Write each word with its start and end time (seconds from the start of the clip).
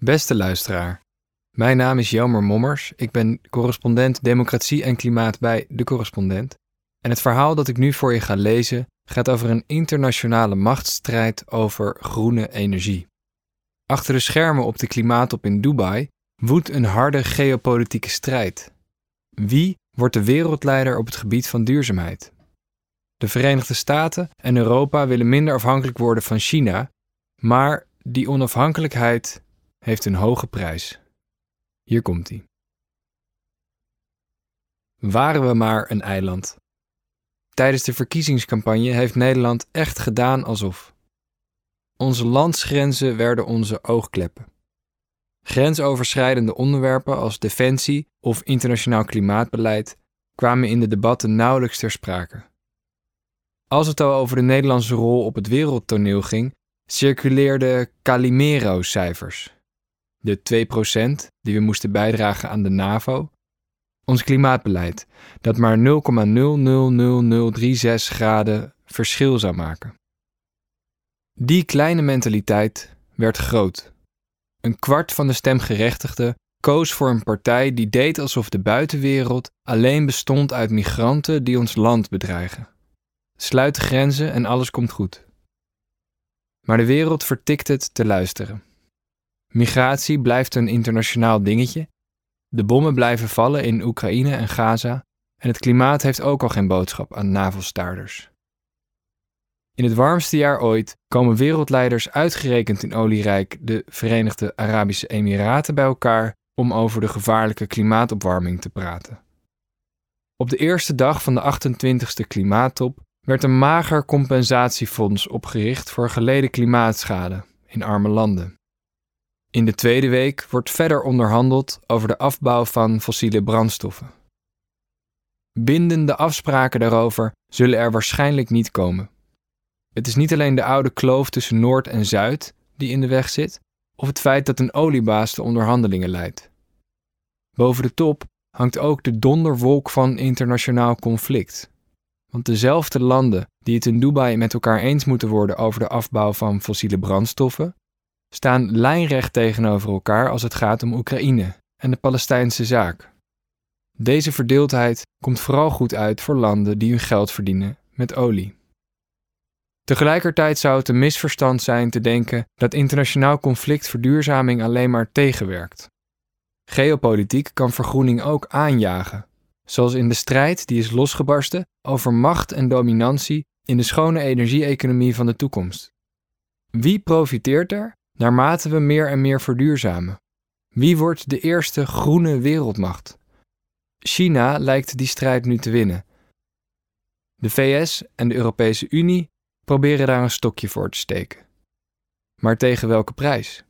Beste 0.00 0.34
luisteraar, 0.34 1.00
mijn 1.56 1.76
naam 1.76 1.98
is 1.98 2.10
Jelmer 2.10 2.42
Mommers. 2.42 2.92
Ik 2.96 3.10
ben 3.10 3.40
correspondent 3.50 4.24
Democratie 4.24 4.82
en 4.82 4.96
Klimaat 4.96 5.38
bij 5.38 5.64
De 5.68 5.84
Correspondent. 5.84 6.54
En 7.00 7.10
het 7.10 7.20
verhaal 7.20 7.54
dat 7.54 7.68
ik 7.68 7.76
nu 7.76 7.92
voor 7.92 8.14
je 8.14 8.20
ga 8.20 8.34
lezen 8.34 8.86
gaat 9.04 9.28
over 9.28 9.50
een 9.50 9.64
internationale 9.66 10.54
machtsstrijd 10.54 11.50
over 11.50 11.96
groene 12.00 12.52
energie. 12.52 13.06
Achter 13.86 14.14
de 14.14 14.20
schermen 14.20 14.64
op 14.64 14.78
de 14.78 14.86
klimaattop 14.86 15.44
in 15.44 15.60
Dubai 15.60 16.08
woedt 16.42 16.70
een 16.70 16.84
harde 16.84 17.24
geopolitieke 17.24 18.08
strijd. 18.08 18.72
Wie 19.28 19.76
wordt 19.96 20.14
de 20.14 20.24
wereldleider 20.24 20.98
op 20.98 21.06
het 21.06 21.16
gebied 21.16 21.48
van 21.48 21.64
duurzaamheid? 21.64 22.32
De 23.16 23.28
Verenigde 23.28 23.74
Staten 23.74 24.30
en 24.42 24.56
Europa 24.56 25.06
willen 25.06 25.28
minder 25.28 25.54
afhankelijk 25.54 25.98
worden 25.98 26.22
van 26.22 26.38
China, 26.38 26.90
maar 27.40 27.86
die 28.02 28.30
onafhankelijkheid 28.30 29.42
heeft 29.88 30.04
een 30.04 30.14
hoge 30.14 30.46
prijs. 30.46 31.00
Hier 31.82 32.02
komt 32.02 32.28
hij. 32.28 32.44
Waren 34.98 35.46
we 35.46 35.54
maar 35.54 35.90
een 35.90 36.00
eiland. 36.00 36.56
Tijdens 37.54 37.84
de 37.84 37.92
verkiezingscampagne 37.92 38.90
heeft 38.90 39.14
Nederland 39.14 39.66
echt 39.70 39.98
gedaan 39.98 40.44
alsof. 40.44 40.94
Onze 41.96 42.26
landsgrenzen 42.26 43.16
werden 43.16 43.46
onze 43.46 43.84
oogkleppen. 43.84 44.46
Grensoverschrijdende 45.44 46.54
onderwerpen 46.54 47.16
als 47.16 47.38
defensie 47.38 48.08
of 48.20 48.42
internationaal 48.42 49.04
klimaatbeleid 49.04 49.96
kwamen 50.34 50.68
in 50.68 50.80
de 50.80 50.88
debatten 50.88 51.36
nauwelijks 51.36 51.78
ter 51.78 51.90
sprake. 51.90 52.46
Als 53.68 53.86
het 53.86 54.00
al 54.00 54.12
over 54.12 54.36
de 54.36 54.42
Nederlandse 54.42 54.94
rol 54.94 55.24
op 55.24 55.34
het 55.34 55.48
wereldtoneel 55.48 56.22
ging, 56.22 56.54
circuleerden 56.86 57.90
Calimero-cijfers. 58.02 59.57
De 60.18 60.40
2% 61.22 61.26
die 61.40 61.54
we 61.54 61.60
moesten 61.60 61.92
bijdragen 61.92 62.50
aan 62.50 62.62
de 62.62 62.68
NAVO. 62.68 63.30
Ons 64.04 64.24
klimaatbeleid, 64.24 65.06
dat 65.40 65.56
maar 65.56 65.78
0,000036 65.78 65.84
graden 67.94 68.74
verschil 68.84 69.38
zou 69.38 69.54
maken. 69.54 69.94
Die 71.40 71.64
kleine 71.64 72.02
mentaliteit 72.02 72.96
werd 73.14 73.36
groot. 73.36 73.92
Een 74.60 74.78
kwart 74.78 75.12
van 75.12 75.26
de 75.26 75.32
stemgerechtigden 75.32 76.34
koos 76.60 76.92
voor 76.92 77.10
een 77.10 77.22
partij 77.22 77.74
die 77.74 77.88
deed 77.88 78.18
alsof 78.18 78.48
de 78.48 78.58
buitenwereld 78.58 79.50
alleen 79.62 80.06
bestond 80.06 80.52
uit 80.52 80.70
migranten 80.70 81.44
die 81.44 81.58
ons 81.58 81.74
land 81.74 82.08
bedreigen. 82.08 82.68
Sluit 83.36 83.74
de 83.74 83.80
grenzen 83.80 84.32
en 84.32 84.44
alles 84.44 84.70
komt 84.70 84.90
goed. 84.90 85.26
Maar 86.66 86.76
de 86.76 86.84
wereld 86.86 87.24
vertikt 87.24 87.68
het 87.68 87.94
te 87.94 88.04
luisteren. 88.04 88.62
Migratie 89.52 90.20
blijft 90.20 90.54
een 90.54 90.68
internationaal 90.68 91.42
dingetje. 91.42 91.88
De 92.48 92.64
bommen 92.64 92.94
blijven 92.94 93.28
vallen 93.28 93.64
in 93.64 93.82
Oekraïne 93.82 94.34
en 94.34 94.48
Gaza. 94.48 95.04
En 95.42 95.48
het 95.48 95.58
klimaat 95.58 96.02
heeft 96.02 96.20
ook 96.20 96.42
al 96.42 96.48
geen 96.48 96.68
boodschap 96.68 97.14
aan 97.14 97.30
navelstaarders. 97.30 98.30
In 99.74 99.84
het 99.84 99.94
warmste 99.94 100.36
jaar 100.36 100.60
ooit 100.60 100.96
komen 101.08 101.36
wereldleiders 101.36 102.10
uitgerekend 102.10 102.82
in 102.82 102.94
olierijk 102.94 103.58
de 103.60 103.82
Verenigde 103.86 104.56
Arabische 104.56 105.06
Emiraten 105.06 105.74
bij 105.74 105.84
elkaar 105.84 106.36
om 106.54 106.72
over 106.72 107.00
de 107.00 107.08
gevaarlijke 107.08 107.66
klimaatopwarming 107.66 108.60
te 108.60 108.70
praten. 108.70 109.22
Op 110.36 110.50
de 110.50 110.56
eerste 110.56 110.94
dag 110.94 111.22
van 111.22 111.34
de 111.34 111.42
28e 111.42 112.26
klimaattop 112.26 112.98
werd 113.20 113.42
een 113.42 113.58
mager 113.58 114.04
compensatiefonds 114.04 115.28
opgericht 115.28 115.90
voor 115.90 116.10
geleden 116.10 116.50
klimaatschade 116.50 117.44
in 117.66 117.82
arme 117.82 118.08
landen. 118.08 118.57
In 119.50 119.64
de 119.64 119.74
tweede 119.74 120.08
week 120.08 120.46
wordt 120.50 120.70
verder 120.70 121.02
onderhandeld 121.02 121.80
over 121.86 122.08
de 122.08 122.18
afbouw 122.18 122.64
van 122.64 123.00
fossiele 123.00 123.42
brandstoffen. 123.42 124.10
Bindende 125.60 126.16
afspraken 126.16 126.80
daarover 126.80 127.32
zullen 127.52 127.78
er 127.78 127.90
waarschijnlijk 127.90 128.50
niet 128.50 128.70
komen. 128.70 129.10
Het 129.94 130.06
is 130.06 130.14
niet 130.14 130.32
alleen 130.32 130.54
de 130.54 130.64
oude 130.64 130.90
kloof 130.90 131.30
tussen 131.30 131.60
Noord 131.60 131.86
en 131.86 132.06
Zuid 132.06 132.54
die 132.76 132.90
in 132.90 133.00
de 133.00 133.06
weg 133.06 133.28
zit, 133.28 133.60
of 133.96 134.06
het 134.06 134.20
feit 134.20 134.46
dat 134.46 134.60
een 134.60 134.72
oliebaas 134.72 135.34
de 135.34 135.42
onderhandelingen 135.42 136.08
leidt. 136.08 136.50
Boven 137.56 137.82
de 137.82 137.94
top 137.94 138.24
hangt 138.56 138.78
ook 138.78 139.02
de 139.02 139.18
donderwolk 139.18 139.90
van 139.90 140.18
internationaal 140.18 140.96
conflict. 140.96 141.70
Want 142.30 142.44
dezelfde 142.44 143.00
landen 143.00 143.46
die 143.58 143.74
het 143.74 143.86
in 143.86 144.00
Dubai 144.00 144.36
met 144.36 144.54
elkaar 144.54 144.78
eens 144.78 145.04
moeten 145.04 145.28
worden 145.28 145.56
over 145.56 145.80
de 145.80 145.88
afbouw 145.88 146.32
van 146.32 146.60
fossiele 146.60 146.98
brandstoffen, 146.98 147.74
staan 148.34 148.78
lijnrecht 148.78 149.32
tegenover 149.32 149.90
elkaar 149.90 150.30
als 150.30 150.42
het 150.42 150.54
gaat 150.54 150.82
om 150.82 150.94
Oekraïne 150.94 151.54
en 151.76 151.90
de 151.90 151.96
Palestijnse 151.96 152.64
zaak. 152.64 153.10
Deze 153.96 154.32
verdeeldheid 154.32 155.06
komt 155.24 155.40
vooral 155.40 155.70
goed 155.70 155.94
uit 155.94 156.20
voor 156.20 156.36
landen 156.36 156.78
die 156.78 156.90
hun 156.90 156.98
geld 156.98 157.30
verdienen 157.30 157.78
met 157.90 158.14
olie. 158.14 158.56
Tegelijkertijd 159.84 160.58
zou 160.58 160.78
het 160.78 160.88
een 160.88 160.98
misverstand 160.98 161.62
zijn 161.62 161.90
te 161.90 162.00
denken 162.00 162.46
dat 162.54 162.74
internationaal 162.74 163.38
conflict 163.38 163.88
verduurzaming 163.88 164.62
alleen 164.62 164.90
maar 164.90 165.12
tegenwerkt. 165.12 165.90
Geopolitiek 166.70 167.50
kan 167.54 167.72
vergroening 167.72 168.22
ook 168.22 168.46
aanjagen, 168.46 169.26
zoals 169.64 169.94
in 169.94 170.08
de 170.08 170.14
strijd 170.14 170.66
die 170.66 170.78
is 170.78 170.90
losgebarsten 170.90 171.66
over 171.88 172.14
macht 172.14 172.52
en 172.52 172.68
dominantie 172.68 173.46
in 173.64 173.76
de 173.76 173.82
schone 173.82 174.20
energie-economie 174.20 175.14
van 175.14 175.26
de 175.26 175.36
toekomst. 175.36 175.92
Wie 176.70 176.98
profiteert 176.98 177.72
er 177.72 177.96
naarmate 178.18 178.68
we 178.68 178.78
meer 178.78 179.08
en 179.08 179.20
meer 179.20 179.40
verduurzamen? 179.40 180.20
Wie 180.68 180.96
wordt 180.96 181.28
de 181.28 181.40
eerste 181.40 181.86
groene 181.86 182.38
wereldmacht? 182.38 183.18
China 183.98 184.58
lijkt 184.58 184.96
die 184.96 185.06
strijd 185.06 185.44
nu 185.44 185.58
te 185.58 185.70
winnen. 185.70 186.04
De 187.34 187.50
VS 187.50 188.02
en 188.14 188.28
de 188.28 188.34
Europese 188.34 188.86
Unie 188.90 189.30
proberen 189.64 190.06
daar 190.06 190.22
een 190.22 190.30
stokje 190.30 190.68
voor 190.68 190.90
te 190.90 190.98
steken. 190.98 191.46
Maar 192.40 192.56
tegen 192.56 192.88
welke 192.88 193.12
prijs? 193.12 193.64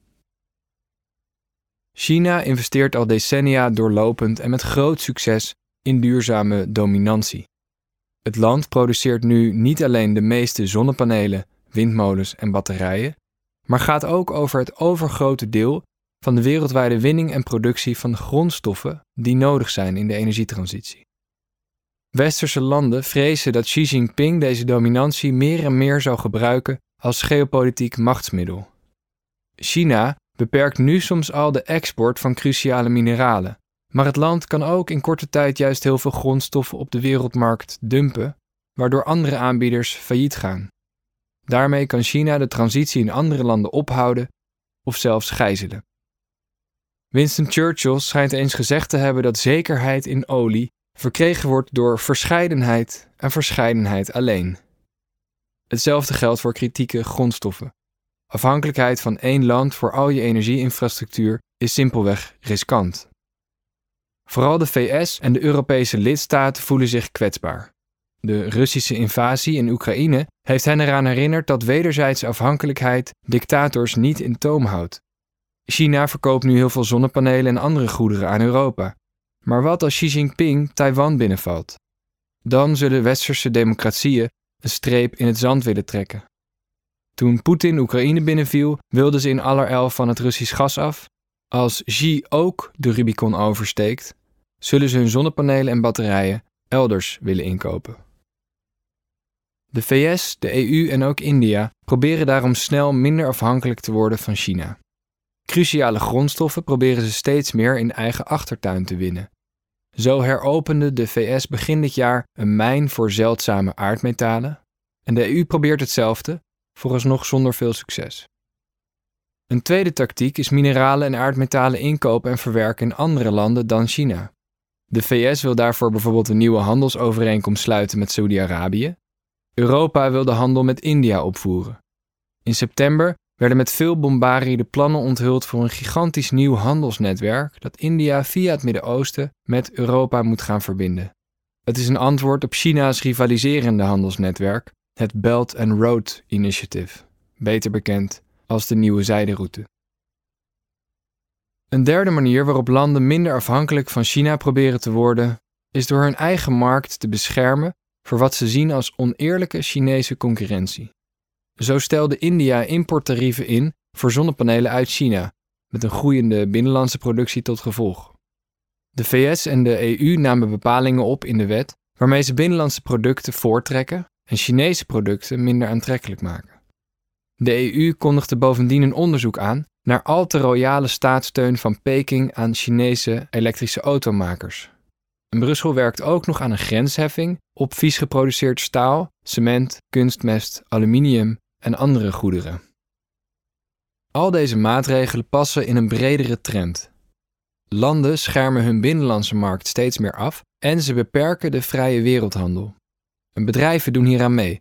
China 1.92 2.42
investeert 2.42 2.96
al 2.96 3.06
decennia 3.06 3.70
doorlopend 3.70 4.40
en 4.40 4.50
met 4.50 4.62
groot 4.62 5.00
succes 5.00 5.54
in 5.82 6.00
duurzame 6.00 6.72
dominantie. 6.72 7.48
Het 8.22 8.36
land 8.36 8.68
produceert 8.68 9.22
nu 9.22 9.52
niet 9.52 9.84
alleen 9.84 10.14
de 10.14 10.20
meeste 10.20 10.66
zonnepanelen, 10.66 11.46
windmolens 11.70 12.34
en 12.34 12.50
batterijen, 12.50 13.16
maar 13.68 13.80
gaat 13.80 14.04
ook 14.04 14.30
over 14.30 14.58
het 14.58 14.76
overgrote 14.76 15.48
deel 15.48 15.82
van 16.24 16.34
de 16.34 16.42
wereldwijde 16.42 17.00
winning 17.00 17.32
en 17.32 17.42
productie 17.42 17.98
van 17.98 18.16
grondstoffen 18.16 19.00
die 19.14 19.36
nodig 19.36 19.70
zijn 19.70 19.96
in 19.96 20.08
de 20.08 20.14
energietransitie. 20.14 21.06
Westerse 22.08 22.60
landen 22.60 23.04
vrezen 23.04 23.52
dat 23.52 23.64
Xi 23.64 23.82
Jinping 23.82 24.40
deze 24.40 24.64
dominantie 24.64 25.32
meer 25.32 25.64
en 25.64 25.78
meer 25.78 26.00
zou 26.00 26.18
gebruiken 26.18 26.80
als 27.02 27.22
geopolitiek 27.22 27.96
machtsmiddel. 27.96 28.68
China 29.54 30.16
beperkt 30.36 30.78
nu 30.78 31.00
soms 31.00 31.32
al 31.32 31.52
de 31.52 31.62
export 31.62 32.18
van 32.18 32.34
cruciale 32.34 32.88
mineralen, 32.88 33.58
maar 33.92 34.04
het 34.04 34.16
land 34.16 34.46
kan 34.46 34.62
ook 34.62 34.90
in 34.90 35.00
korte 35.00 35.28
tijd 35.28 35.58
juist 35.58 35.84
heel 35.84 35.98
veel 35.98 36.10
grondstoffen 36.10 36.78
op 36.78 36.90
de 36.90 37.00
wereldmarkt 37.00 37.78
dumpen, 37.80 38.36
waardoor 38.72 39.04
andere 39.04 39.36
aanbieders 39.36 39.94
failliet 39.94 40.36
gaan. 40.36 40.68
Daarmee 41.48 41.86
kan 41.86 42.02
China 42.02 42.38
de 42.38 42.48
transitie 42.48 43.02
in 43.02 43.10
andere 43.10 43.44
landen 43.44 43.72
ophouden 43.72 44.28
of 44.86 44.96
zelfs 44.96 45.30
gijzelen. 45.30 45.86
Winston 47.08 47.50
Churchill 47.50 47.98
schijnt 47.98 48.32
eens 48.32 48.54
gezegd 48.54 48.88
te 48.88 48.96
hebben 48.96 49.22
dat 49.22 49.38
zekerheid 49.38 50.06
in 50.06 50.28
olie 50.28 50.72
verkregen 50.98 51.48
wordt 51.48 51.74
door 51.74 51.98
verscheidenheid 51.98 53.08
en 53.16 53.30
verscheidenheid 53.30 54.12
alleen. 54.12 54.58
Hetzelfde 55.66 56.14
geldt 56.14 56.40
voor 56.40 56.52
kritieke 56.52 57.04
grondstoffen. 57.04 57.74
Afhankelijkheid 58.26 59.00
van 59.00 59.18
één 59.18 59.44
land 59.44 59.74
voor 59.74 59.92
al 59.92 60.08
je 60.08 60.20
energieinfrastructuur 60.20 61.38
is 61.56 61.72
simpelweg 61.72 62.36
riskant. 62.40 63.08
Vooral 64.30 64.58
de 64.58 64.66
VS 64.66 65.20
en 65.20 65.32
de 65.32 65.42
Europese 65.42 65.98
lidstaten 65.98 66.62
voelen 66.62 66.88
zich 66.88 67.10
kwetsbaar. 67.10 67.72
De 68.20 68.48
Russische 68.48 68.94
invasie 68.94 69.56
in 69.56 69.68
Oekraïne 69.68 70.26
heeft 70.42 70.64
hen 70.64 70.80
eraan 70.80 71.06
herinnerd 71.06 71.46
dat 71.46 71.62
wederzijdse 71.62 72.26
afhankelijkheid 72.26 73.14
dictators 73.26 73.94
niet 73.94 74.20
in 74.20 74.38
toom 74.38 74.64
houdt. 74.64 75.00
China 75.64 76.08
verkoopt 76.08 76.44
nu 76.44 76.56
heel 76.56 76.70
veel 76.70 76.84
zonnepanelen 76.84 77.56
en 77.56 77.62
andere 77.62 77.88
goederen 77.88 78.28
aan 78.28 78.40
Europa. 78.40 78.94
Maar 79.44 79.62
wat 79.62 79.82
als 79.82 79.94
Xi 79.94 80.06
Jinping 80.06 80.70
Taiwan 80.74 81.16
binnenvalt? 81.16 81.74
Dan 82.44 82.76
zullen 82.76 83.02
westerse 83.02 83.50
democratieën 83.50 84.30
een 84.62 84.70
streep 84.70 85.16
in 85.16 85.26
het 85.26 85.38
zand 85.38 85.64
willen 85.64 85.84
trekken. 85.84 86.24
Toen 87.14 87.42
Poetin 87.42 87.78
Oekraïne 87.78 88.22
binnenviel, 88.22 88.78
wilden 88.88 89.20
ze 89.20 89.28
in 89.28 89.40
allerijl 89.40 89.90
van 89.90 90.08
het 90.08 90.18
Russisch 90.18 90.56
gas 90.56 90.78
af. 90.78 91.08
Als 91.48 91.82
Xi 91.84 92.24
ook 92.28 92.70
de 92.76 92.90
Rubicon 92.90 93.34
oversteekt, 93.34 94.14
zullen 94.58 94.88
ze 94.88 94.98
hun 94.98 95.08
zonnepanelen 95.08 95.72
en 95.72 95.80
batterijen 95.80 96.44
elders 96.68 97.18
willen 97.20 97.44
inkopen. 97.44 98.07
De 99.78 99.84
VS, 99.84 100.36
de 100.38 100.54
EU 100.54 100.88
en 100.88 101.02
ook 101.02 101.20
India 101.20 101.72
proberen 101.84 102.26
daarom 102.26 102.54
snel 102.54 102.92
minder 102.92 103.26
afhankelijk 103.26 103.80
te 103.80 103.92
worden 103.92 104.18
van 104.18 104.36
China. 104.36 104.78
Cruciale 105.44 105.98
grondstoffen 105.98 106.64
proberen 106.64 107.02
ze 107.02 107.12
steeds 107.12 107.52
meer 107.52 107.78
in 107.78 107.92
eigen 107.92 108.26
achtertuin 108.26 108.84
te 108.84 108.96
winnen. 108.96 109.30
Zo 109.96 110.22
heropende 110.22 110.92
de 110.92 111.06
VS 111.06 111.46
begin 111.46 111.80
dit 111.80 111.94
jaar 111.94 112.26
een 112.32 112.56
mijn 112.56 112.88
voor 112.88 113.10
zeldzame 113.10 113.76
aardmetalen 113.76 114.60
en 115.04 115.14
de 115.14 115.34
EU 115.34 115.44
probeert 115.44 115.80
hetzelfde, 115.80 116.42
vooralsnog 116.78 117.26
zonder 117.26 117.54
veel 117.54 117.72
succes. 117.72 118.28
Een 119.46 119.62
tweede 119.62 119.92
tactiek 119.92 120.38
is 120.38 120.48
mineralen 120.48 121.06
en 121.06 121.20
aardmetalen 121.20 121.80
inkopen 121.80 122.30
en 122.30 122.38
verwerken 122.38 122.86
in 122.86 122.96
andere 122.96 123.30
landen 123.30 123.66
dan 123.66 123.86
China. 123.86 124.32
De 124.84 125.02
VS 125.02 125.42
wil 125.42 125.54
daarvoor 125.54 125.90
bijvoorbeeld 125.90 126.28
een 126.28 126.36
nieuwe 126.36 126.58
handelsovereenkomst 126.58 127.62
sluiten 127.62 127.98
met 127.98 128.10
Saudi-Arabië. 128.10 128.96
Europa 129.58 130.10
wil 130.10 130.24
de 130.24 130.30
handel 130.30 130.64
met 130.64 130.80
India 130.80 131.24
opvoeren. 131.24 131.78
In 132.42 132.54
september 132.54 133.14
werden 133.34 133.56
met 133.56 133.72
veel 133.72 133.98
bombarie 133.98 134.56
de 134.56 134.64
plannen 134.64 135.00
onthuld 135.00 135.44
voor 135.44 135.62
een 135.62 135.70
gigantisch 135.70 136.30
nieuw 136.30 136.54
handelsnetwerk 136.54 137.60
dat 137.60 137.76
India 137.76 138.24
via 138.24 138.50
het 138.50 138.62
Midden-Oosten 138.62 139.34
met 139.42 139.72
Europa 139.72 140.22
moet 140.22 140.42
gaan 140.42 140.62
verbinden. 140.62 141.10
Het 141.64 141.76
is 141.76 141.88
een 141.88 141.96
antwoord 141.96 142.44
op 142.44 142.54
China's 142.54 143.02
rivaliserende 143.02 143.82
handelsnetwerk, 143.82 144.72
het 144.92 145.20
Belt 145.20 145.56
and 145.56 145.80
Road 145.80 146.22
Initiative, 146.26 146.98
beter 147.36 147.70
bekend 147.70 148.22
als 148.46 148.66
de 148.66 148.74
nieuwe 148.74 149.02
zijderoute. 149.02 149.68
Een 151.68 151.84
derde 151.84 152.10
manier 152.10 152.44
waarop 152.44 152.68
landen 152.68 153.06
minder 153.06 153.34
afhankelijk 153.34 153.90
van 153.90 154.04
China 154.04 154.36
proberen 154.36 154.80
te 154.80 154.90
worden, 154.90 155.36
is 155.70 155.86
door 155.86 156.02
hun 156.02 156.14
eigen 156.14 156.52
markt 156.52 157.00
te 157.00 157.08
beschermen 157.08 157.76
voor 158.08 158.18
wat 158.18 158.34
ze 158.34 158.48
zien 158.48 158.70
als 158.70 158.92
oneerlijke 158.96 159.62
Chinese 159.62 160.16
concurrentie. 160.16 160.90
Zo 161.54 161.78
stelde 161.78 162.18
India 162.18 162.62
importtarieven 162.62 163.46
in 163.46 163.74
voor 163.96 164.12
zonnepanelen 164.12 164.70
uit 164.70 164.88
China, 164.88 165.32
met 165.66 165.82
een 165.82 165.90
groeiende 165.90 166.48
binnenlandse 166.48 166.98
productie 166.98 167.42
tot 167.42 167.60
gevolg. 167.60 168.12
De 168.90 169.04
VS 169.04 169.46
en 169.46 169.62
de 169.62 170.00
EU 170.00 170.16
namen 170.16 170.50
bepalingen 170.50 171.04
op 171.04 171.24
in 171.24 171.38
de 171.38 171.46
wet 171.46 171.76
waarmee 171.98 172.22
ze 172.22 172.34
binnenlandse 172.34 172.82
producten 172.82 173.32
voortrekken 173.32 174.06
en 174.24 174.36
Chinese 174.36 174.84
producten 174.84 175.44
minder 175.44 175.68
aantrekkelijk 175.68 176.20
maken. 176.20 176.60
De 177.34 177.74
EU 177.74 177.92
kondigde 177.92 178.36
bovendien 178.36 178.82
een 178.82 178.94
onderzoek 178.94 179.38
aan 179.38 179.66
naar 179.82 180.02
al 180.02 180.26
te 180.26 180.38
royale 180.38 180.86
staatssteun 180.86 181.58
van 181.58 181.82
Peking 181.82 182.34
aan 182.34 182.54
Chinese 182.54 183.26
elektrische 183.30 183.80
automakers. 183.80 184.70
Brussel 185.28 185.74
werkt 185.74 186.02
ook 186.02 186.26
nog 186.26 186.40
aan 186.40 186.50
een 186.50 186.58
grensheffing 186.58 187.38
op 187.52 187.74
vies 187.74 187.98
geproduceerd 187.98 188.60
staal, 188.60 189.12
cement, 189.22 189.76
kunstmest, 189.88 190.62
aluminium 190.68 191.38
en 191.62 191.74
andere 191.74 192.12
goederen. 192.12 192.62
Al 194.10 194.30
deze 194.30 194.56
maatregelen 194.56 195.28
passen 195.28 195.66
in 195.66 195.76
een 195.76 195.88
bredere 195.88 196.40
trend. 196.40 196.90
Landen 197.68 198.18
schermen 198.18 198.64
hun 198.64 198.80
binnenlandse 198.80 199.34
markt 199.34 199.66
steeds 199.66 199.98
meer 199.98 200.12
af 200.12 200.42
en 200.58 200.82
ze 200.82 200.94
beperken 200.94 201.50
de 201.50 201.62
vrije 201.62 202.02
wereldhandel. 202.02 202.74
En 203.32 203.44
bedrijven 203.44 203.92
doen 203.92 204.04
hieraan 204.04 204.34
mee. 204.34 204.60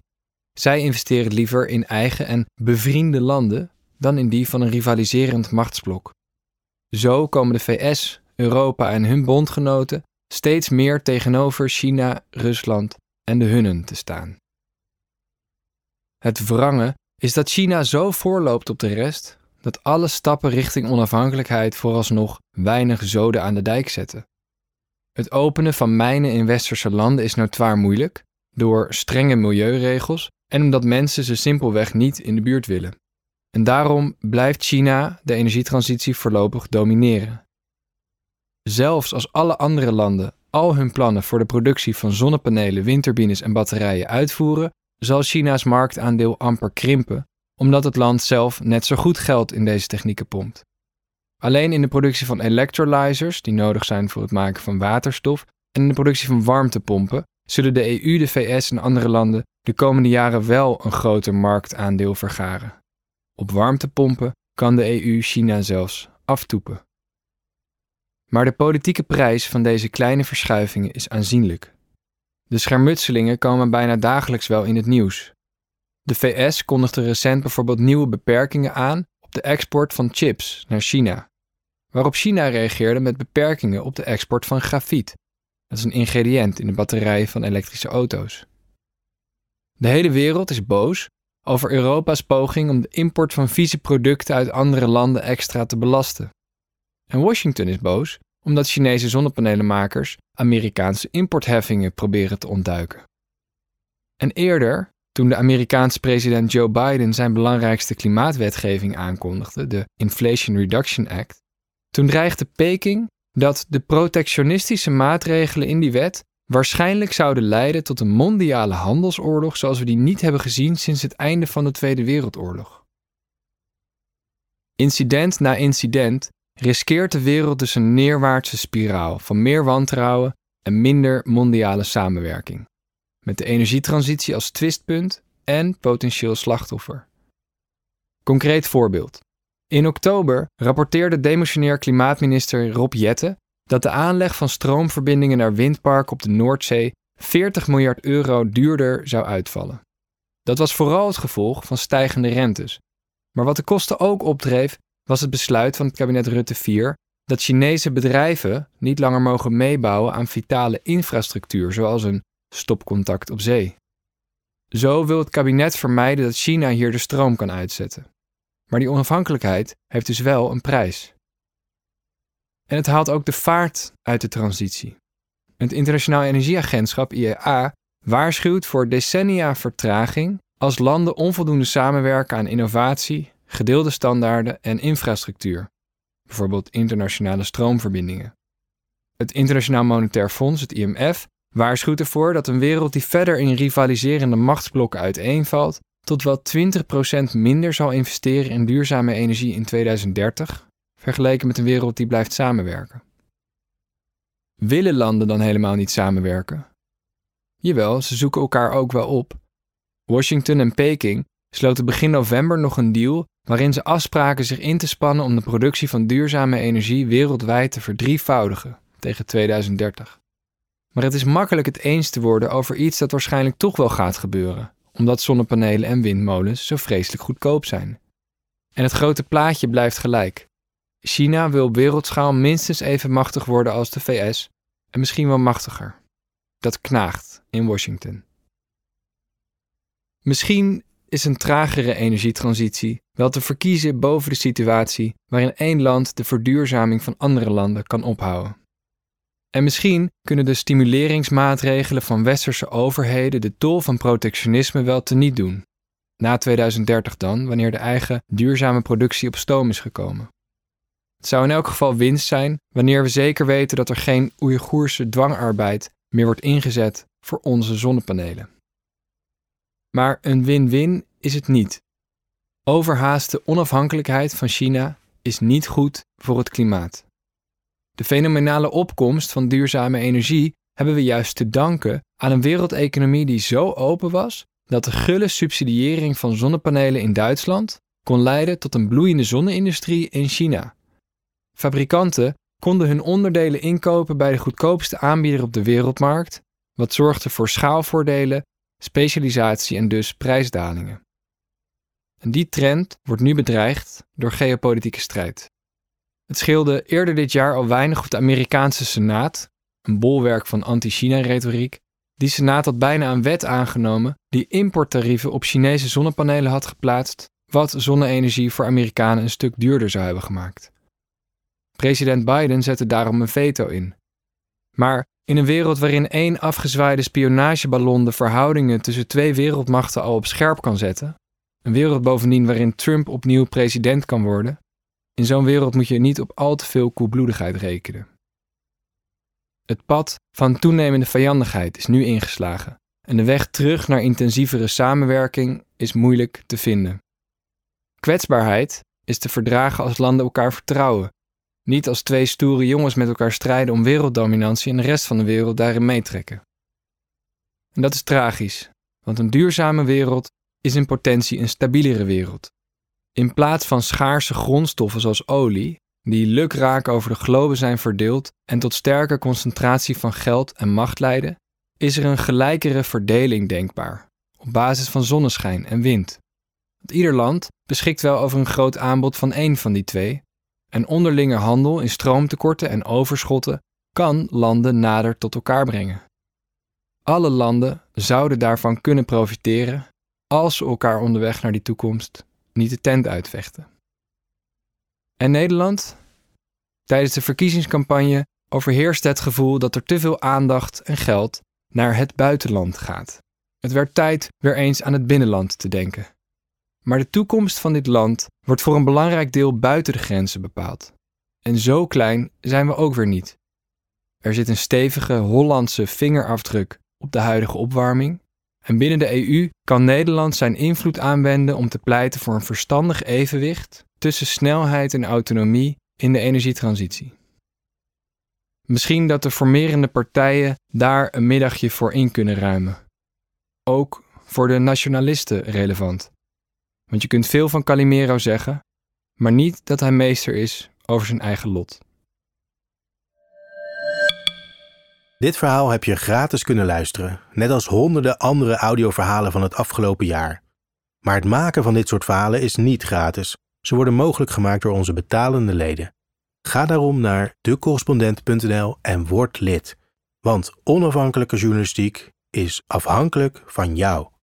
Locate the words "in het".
74.63-74.85